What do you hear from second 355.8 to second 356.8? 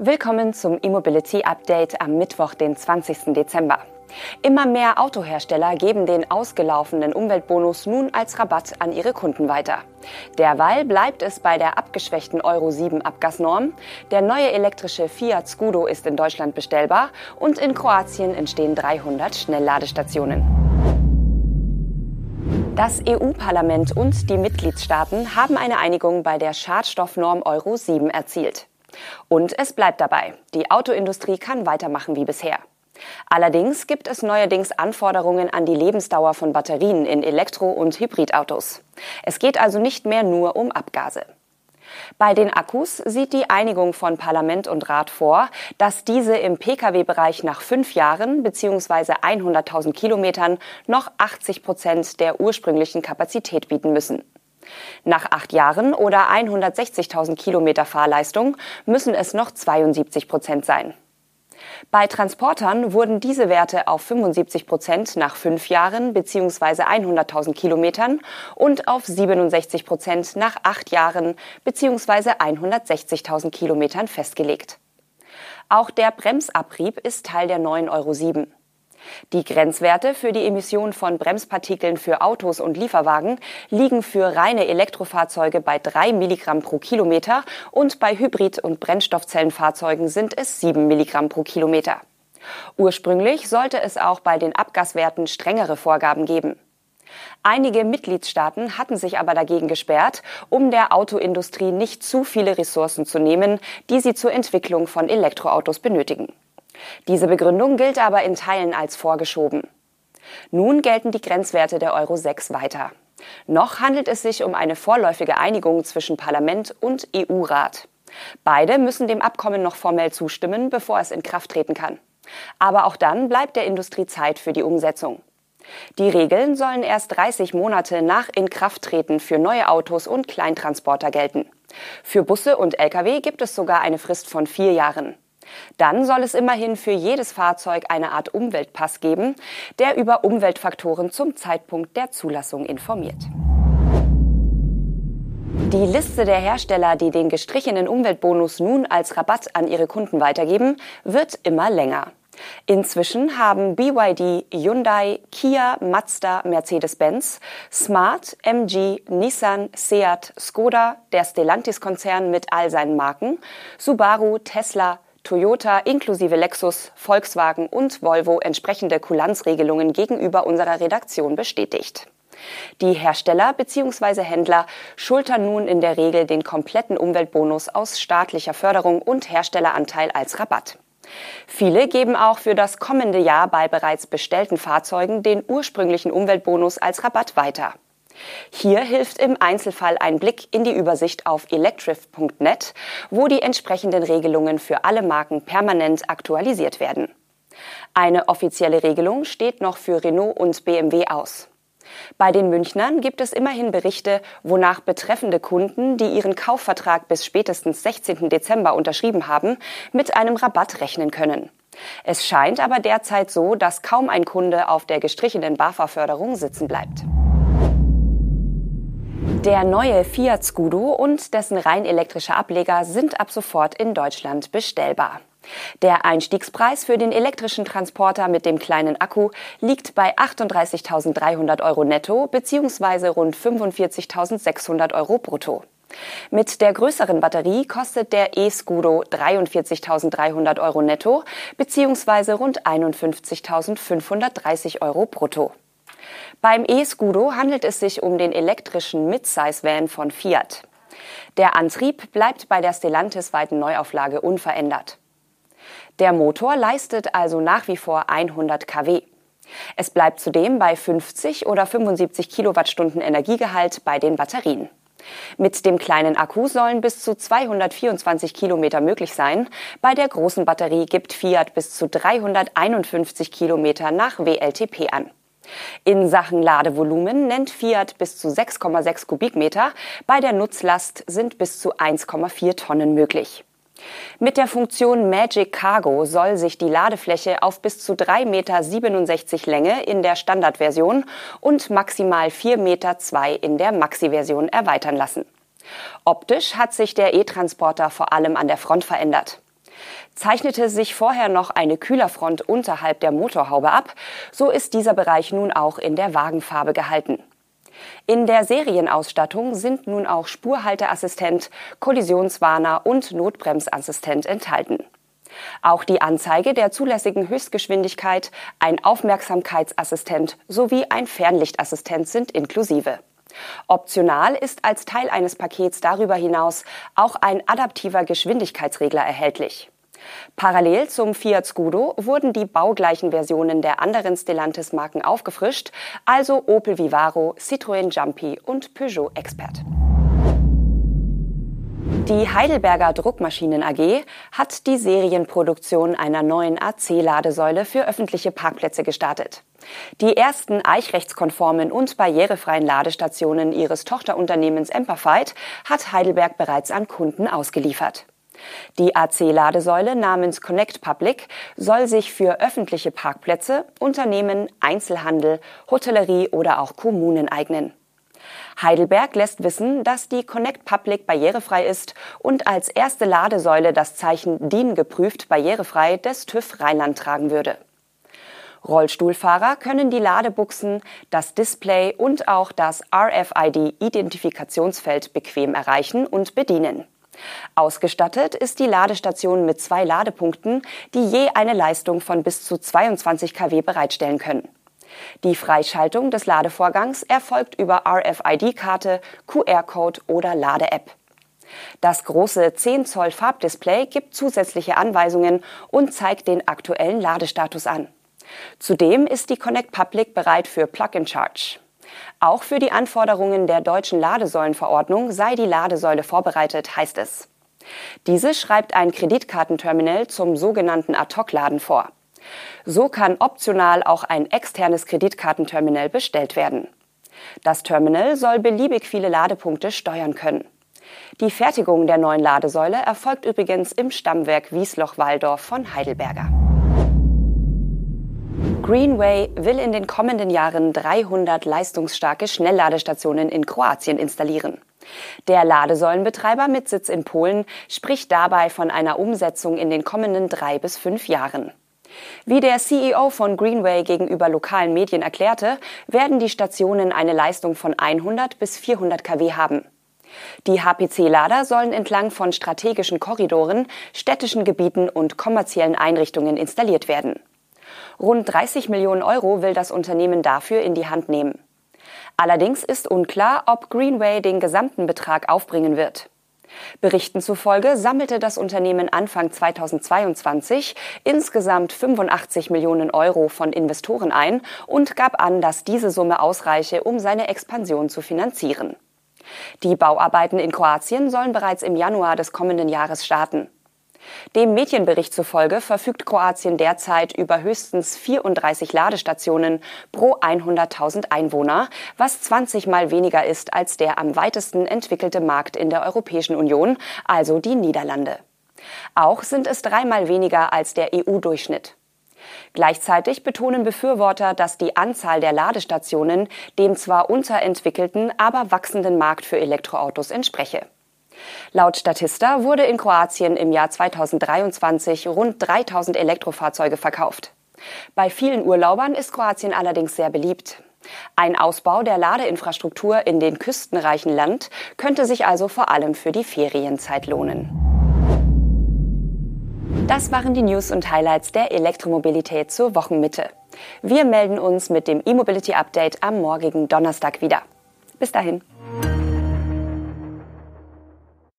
Heidelberg bereits